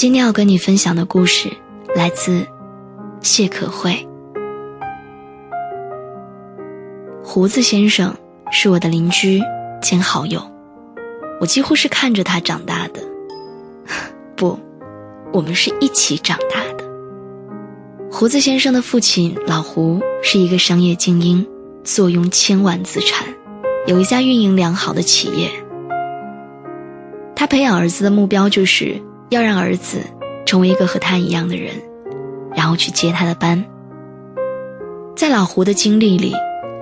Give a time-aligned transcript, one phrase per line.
[0.00, 1.50] 今天要跟你分享的故事
[1.92, 2.46] 来自
[3.20, 4.06] 谢可慧。
[7.20, 8.16] 胡子先生
[8.52, 9.42] 是我的邻居
[9.82, 10.40] 兼好友，
[11.40, 13.00] 我几乎是看着他长大的。
[14.36, 14.56] 不，
[15.32, 16.84] 我们是一起长大的。
[18.08, 21.44] 胡子先生的父亲老胡是一个商业精英，
[21.82, 23.26] 坐拥千万资产，
[23.88, 25.50] 有一家运营良好的企业。
[27.34, 29.02] 他培养儿子的目标就是。
[29.30, 29.98] 要让儿子
[30.46, 31.74] 成为一个和他一样的人，
[32.54, 33.62] 然后去接他的班。
[35.14, 36.32] 在老胡的经历里，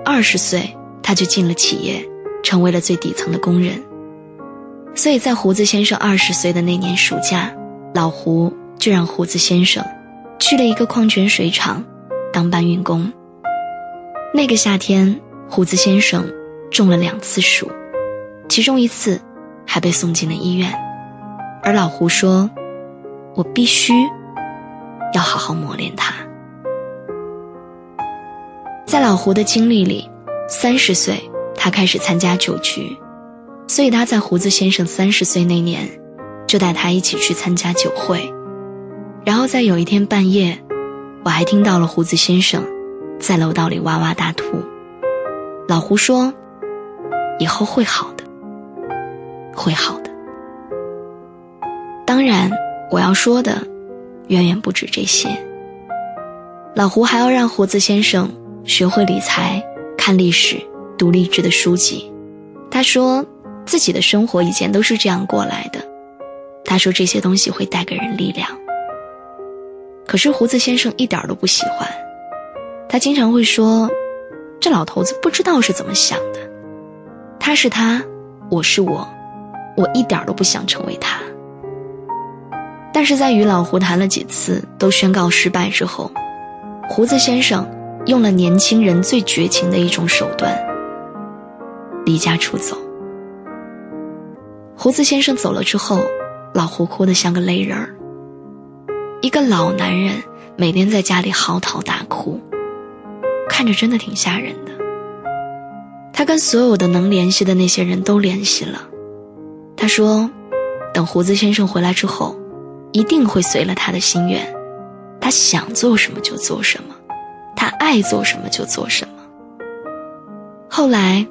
[0.05, 0.69] 二十岁
[1.01, 2.03] 他就进了企业，
[2.43, 3.81] 成为了最底层的工人。
[4.95, 7.53] 所以在胡子先生二十岁的那年暑假，
[7.93, 9.83] 老胡就让胡子先生
[10.39, 11.83] 去了一个矿泉水厂
[12.31, 13.11] 当搬运工。
[14.33, 15.19] 那个夏天，
[15.49, 16.25] 胡子先生
[16.71, 17.69] 中了两次暑，
[18.47, 19.19] 其中一次
[19.65, 20.71] 还被送进了医院。
[21.67, 22.49] 而老胡说
[23.35, 23.91] ：“我必须
[25.13, 26.13] 要好好磨练他。”
[28.87, 30.09] 在老胡的经历里，
[30.47, 31.21] 三十岁
[31.57, 32.97] 他开始参加酒局，
[33.67, 35.89] 所以他在胡子先生三十岁那年，
[36.47, 38.33] 就带他一起去参加酒会。
[39.25, 40.57] 然后在有一天半夜，
[41.25, 42.63] 我还听到了胡子先生
[43.19, 44.63] 在楼道里哇哇大吐。
[45.67, 46.33] 老胡说
[47.39, 48.23] ：“以后会好的，
[49.53, 50.07] 会好的。”
[52.17, 52.49] 当然，
[52.89, 53.61] 我要说的
[54.29, 55.29] 远远不止这些。
[56.73, 58.27] 老胡还要让胡子先生
[58.63, 59.63] 学会理财、
[59.95, 60.59] 看历史、
[60.97, 62.11] 读励志的书籍。
[62.71, 63.23] 他说
[63.67, 65.79] 自己的生活以前都是这样过来的。
[66.65, 68.49] 他说这些东西会带给人力量。
[70.07, 71.87] 可是胡子先生一点都不喜欢。
[72.89, 73.87] 他经常会说
[74.59, 76.39] ：“这老头子不知道是怎么想的。
[77.39, 78.03] 他是他，
[78.49, 79.07] 我是我，
[79.75, 81.19] 我一点都不想成为他。”
[82.97, 86.11] 但是在与老胡谈了几次都宣告失败之后，
[86.89, 87.63] 胡子先生
[88.07, 90.59] 用了年轻人最绝情的一种手段——
[92.07, 92.75] 离家出走。
[94.75, 96.01] 胡子先生走了之后，
[96.55, 97.95] 老胡哭得像个泪人儿。
[99.21, 100.15] 一个老男人
[100.55, 102.41] 每天在家里嚎啕大哭，
[103.47, 104.71] 看着真的挺吓人的。
[106.11, 108.81] 他跟所有的能联系的那些人都联系了，
[109.75, 110.27] 他说
[110.95, 112.35] ：“等胡子先生回来之后。”
[112.97, 114.43] 一定会随了他的心愿，
[115.21, 116.95] 他想做什么就做什么，
[117.55, 119.13] 他爱做什么就做什么。
[120.67, 121.23] 后来，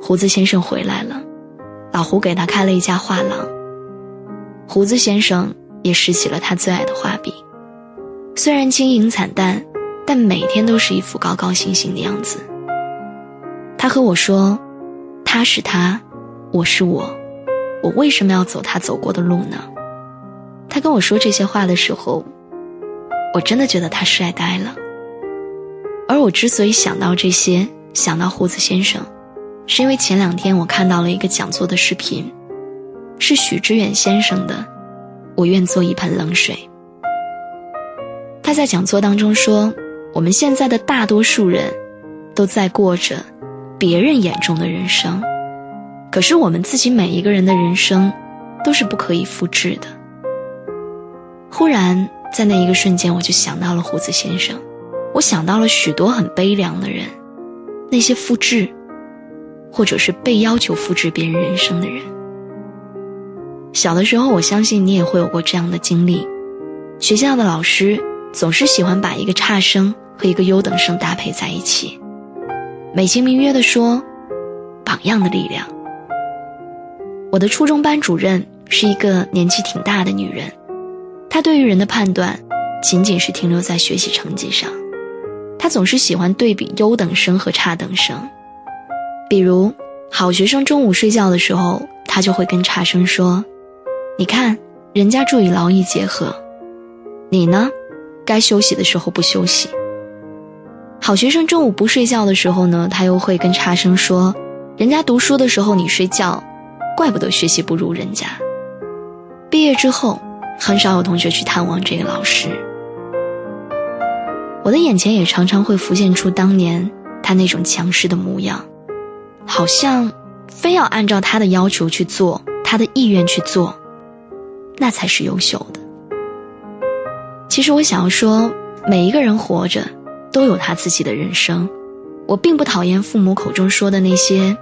[0.00, 1.22] 胡子先生回来了，
[1.92, 3.46] 老胡给他开了一家画廊。
[4.66, 7.34] 胡子先生也拾起了他最爱的画笔，
[8.34, 9.62] 虽然经营惨淡，
[10.06, 12.38] 但每天都是一副高高兴兴的样子。
[13.76, 14.58] 他和我说
[15.26, 16.00] ：“他是他，
[16.54, 17.14] 我是我，
[17.82, 19.58] 我为什么要走他走过的路呢？”
[20.74, 22.24] 他跟我说这些话的时候，
[23.34, 24.74] 我真的觉得他帅呆了。
[26.08, 29.04] 而我之所以想到这些，想到胡子先生，
[29.66, 32.32] 是因为前两天我看到了一个讲座的视频，
[33.18, 34.64] 是许知远先生的。
[35.34, 36.56] 我愿做一盆冷水。
[38.42, 39.70] 他在讲座当中说，
[40.14, 41.70] 我们现在的大多数人，
[42.34, 43.16] 都在过着
[43.78, 45.22] 别人眼中的人生，
[46.10, 48.10] 可是我们自己每一个人的人生，
[48.64, 49.86] 都是不可以复制的。
[51.54, 54.58] 忽然，在那一个瞬间，我就想到了胡子先生，
[55.12, 57.04] 我想到了许多很悲凉的人，
[57.90, 58.66] 那些复制，
[59.70, 62.02] 或者是被要求复制别人人生的人。
[63.74, 66.26] 小的时候，我相信你也会有过这样的经历：
[66.98, 68.02] 学校的老师
[68.32, 72.00] 总是喜欢把一个差生和一个优等生搭配在一起，
[72.94, 74.02] 美其名曰的说
[74.86, 75.66] “榜样的力量”。
[77.30, 80.50] 我的初中班主任是一个年纪挺大的女人。
[81.32, 82.38] 他对于人的判断，
[82.82, 84.68] 仅仅是停留在学习成绩上。
[85.58, 88.28] 他总是喜欢对比优等生和差等生。
[89.30, 89.72] 比如，
[90.10, 93.42] 好学生中午睡觉的时候，他就会跟差生说
[94.18, 94.58] ：“你看，
[94.92, 96.36] 人家注意劳逸结合，
[97.30, 97.70] 你呢，
[98.26, 99.70] 该休息的时候不休息。”
[101.00, 104.34] 好学生中午不睡觉的时候呢，他又会跟差生说
[104.76, 106.44] ：“人家读书的时候你睡觉，
[106.94, 108.26] 怪不得学习不如人家。”
[109.48, 110.20] 毕业之后。
[110.64, 112.48] 很少有同学去探望这个老师。
[114.62, 116.88] 我的眼前也常常会浮现出当年
[117.20, 118.64] 他那种强势的模样，
[119.44, 120.12] 好像
[120.46, 123.74] 非要按照他的要求去做，他的意愿去做，
[124.78, 125.80] 那才是优秀的。
[127.48, 128.52] 其实我想要说，
[128.86, 129.82] 每一个人活着
[130.30, 131.68] 都有他自己的人生。
[132.28, 134.56] 我并不讨厌父母口中说的那些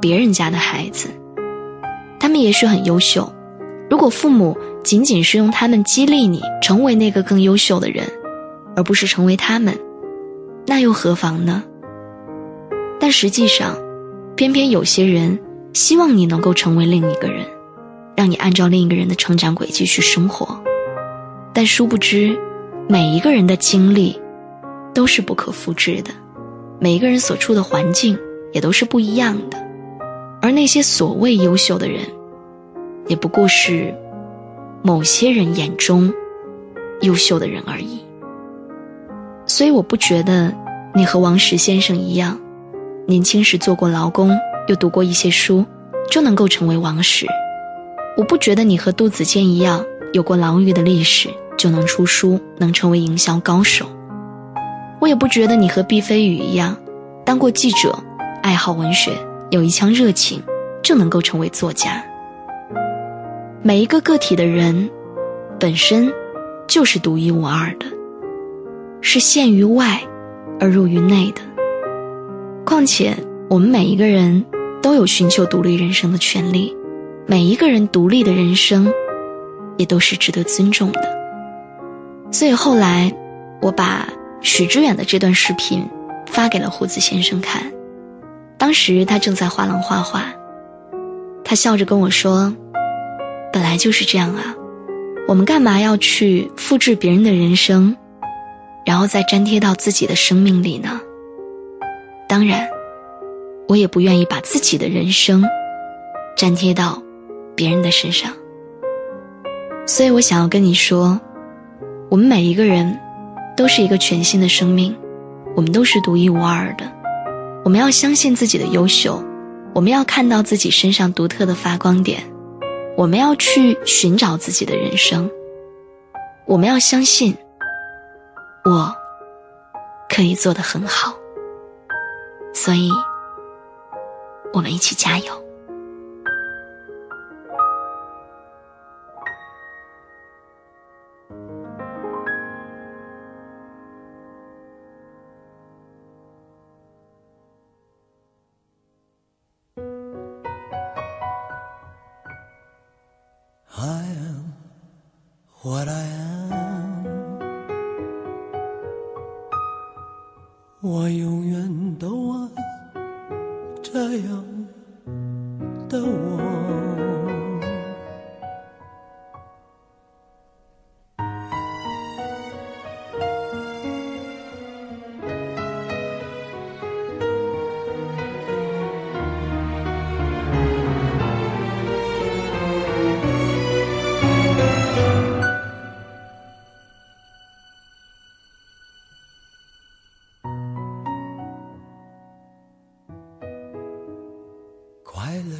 [0.00, 1.08] 别人家的孩子，
[2.20, 3.32] 他们也许很优秀。
[3.90, 8.04] 如果父母仅仅是用他们激励你成为那个更优秀的人，
[8.74, 9.78] 而不是成为他们，
[10.66, 11.62] 那又何妨呢？
[12.98, 13.76] 但实际上，
[14.36, 15.38] 偏偏有些人
[15.72, 17.44] 希望你能够成为另一个人，
[18.16, 20.60] 让你按照另一个人的成长轨迹去生活。
[21.52, 22.38] 但殊不知，
[22.88, 24.18] 每一个人的经历
[24.94, 26.10] 都是不可复制的，
[26.80, 28.18] 每一个人所处的环境
[28.52, 29.58] 也都是不一样的。
[30.40, 32.00] 而那些所谓优秀的人，
[33.06, 33.94] 也不过是
[34.82, 36.12] 某些人眼中
[37.00, 38.00] 优秀的人而已。
[39.46, 40.52] 所以，我不觉得
[40.94, 42.38] 你和王石先生一样。
[43.06, 44.30] 年轻时做过劳工，
[44.68, 45.64] 又读过一些书，
[46.10, 47.26] 就能够成为王石。
[48.16, 53.86] 我不觉得你和杜子健一样，有过牢狱的历史，就能出书，能成为营销高手。
[55.00, 56.76] 我也不觉得你和毕飞宇一样，
[57.24, 57.98] 当过记者，
[58.42, 59.12] 爱好文学，
[59.50, 60.40] 有一腔热情，
[60.82, 62.04] 就能够成为作家。
[63.64, 64.90] 每一个个体的人，
[65.60, 66.12] 本身
[66.66, 67.86] 就是独一无二的，
[69.00, 70.00] 是陷于外
[70.58, 71.40] 而入于内的。
[72.64, 73.14] 况且，
[73.48, 74.44] 我们每一个人
[74.82, 76.76] 都有寻求独立人生的权利，
[77.24, 78.92] 每一个人独立的人生，
[79.76, 81.00] 也都是值得尊重的。
[82.32, 83.16] 所以后来，
[83.60, 84.08] 我把
[84.40, 85.88] 许知远的这段视频
[86.26, 87.62] 发给了胡子先生看。
[88.58, 90.24] 当时他正在画廊画画，
[91.44, 92.52] 他笑着跟我说
[93.52, 94.54] ：“本来就是这样啊，
[95.28, 97.96] 我们干嘛要去复制别人的人生，
[98.86, 101.00] 然后再粘贴到自己的生命里呢？”
[102.28, 102.66] 当然，
[103.68, 105.44] 我也不愿意把自己的人生
[106.38, 107.02] 粘贴到
[107.54, 108.32] 别人的身上。
[109.86, 111.20] 所以我想要跟你说，
[112.08, 112.98] 我们每一个人
[113.54, 114.96] 都是一个全新的生命，
[115.54, 116.90] 我们都是独一无二的。
[117.64, 119.22] 我们要相信自己的优秀，
[119.74, 122.22] 我们要看到自己身上独特的发光点，
[123.02, 125.28] 我们要去寻找自己的人生。
[126.46, 127.36] 我们要相信，
[128.64, 128.94] 我
[130.08, 131.12] 可以做得很好。
[132.54, 132.92] 所以，
[134.52, 135.41] 我们一起加油。
[155.64, 157.06] What I am，
[160.80, 162.48] 我永远都爱
[163.80, 164.44] 这样
[165.88, 166.81] 的我。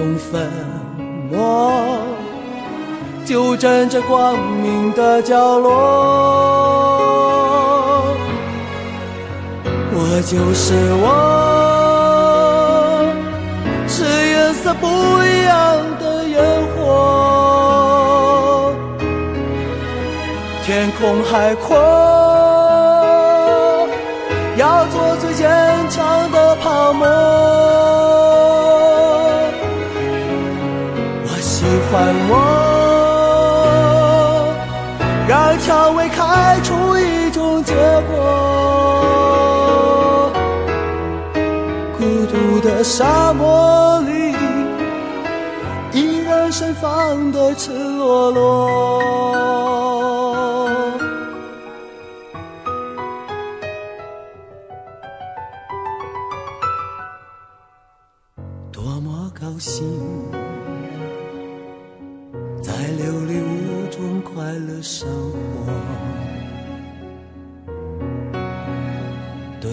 [0.00, 0.48] 用粉
[1.30, 2.00] 墨，
[3.26, 5.68] 就站在光明的角落。
[9.92, 11.04] 我就是我，
[13.86, 14.86] 是颜色不
[15.22, 16.42] 一样的烟
[16.72, 18.72] 火。
[20.64, 21.76] 天空海阔，
[24.56, 25.46] 要做最坚
[25.90, 27.99] 强的泡沫。
[42.00, 44.32] 孤独的沙漠里，
[45.92, 49.02] 依然盛放的赤裸裸。
[58.72, 59.86] 多么高兴！
[62.62, 65.70] 在琉璃屋中快乐生活，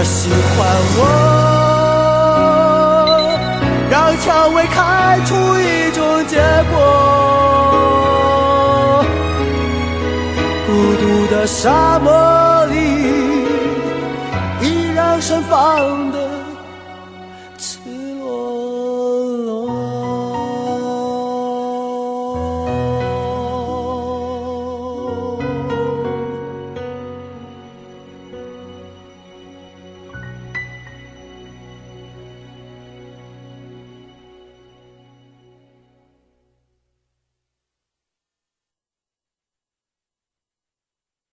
[0.00, 0.58] 我喜欢
[0.96, 1.00] 我，
[3.90, 6.38] 让蔷薇开出一种结
[6.72, 6.74] 果。
[10.66, 12.08] 孤独的沙漠
[12.68, 12.74] 里，
[14.62, 16.19] 依然盛放的。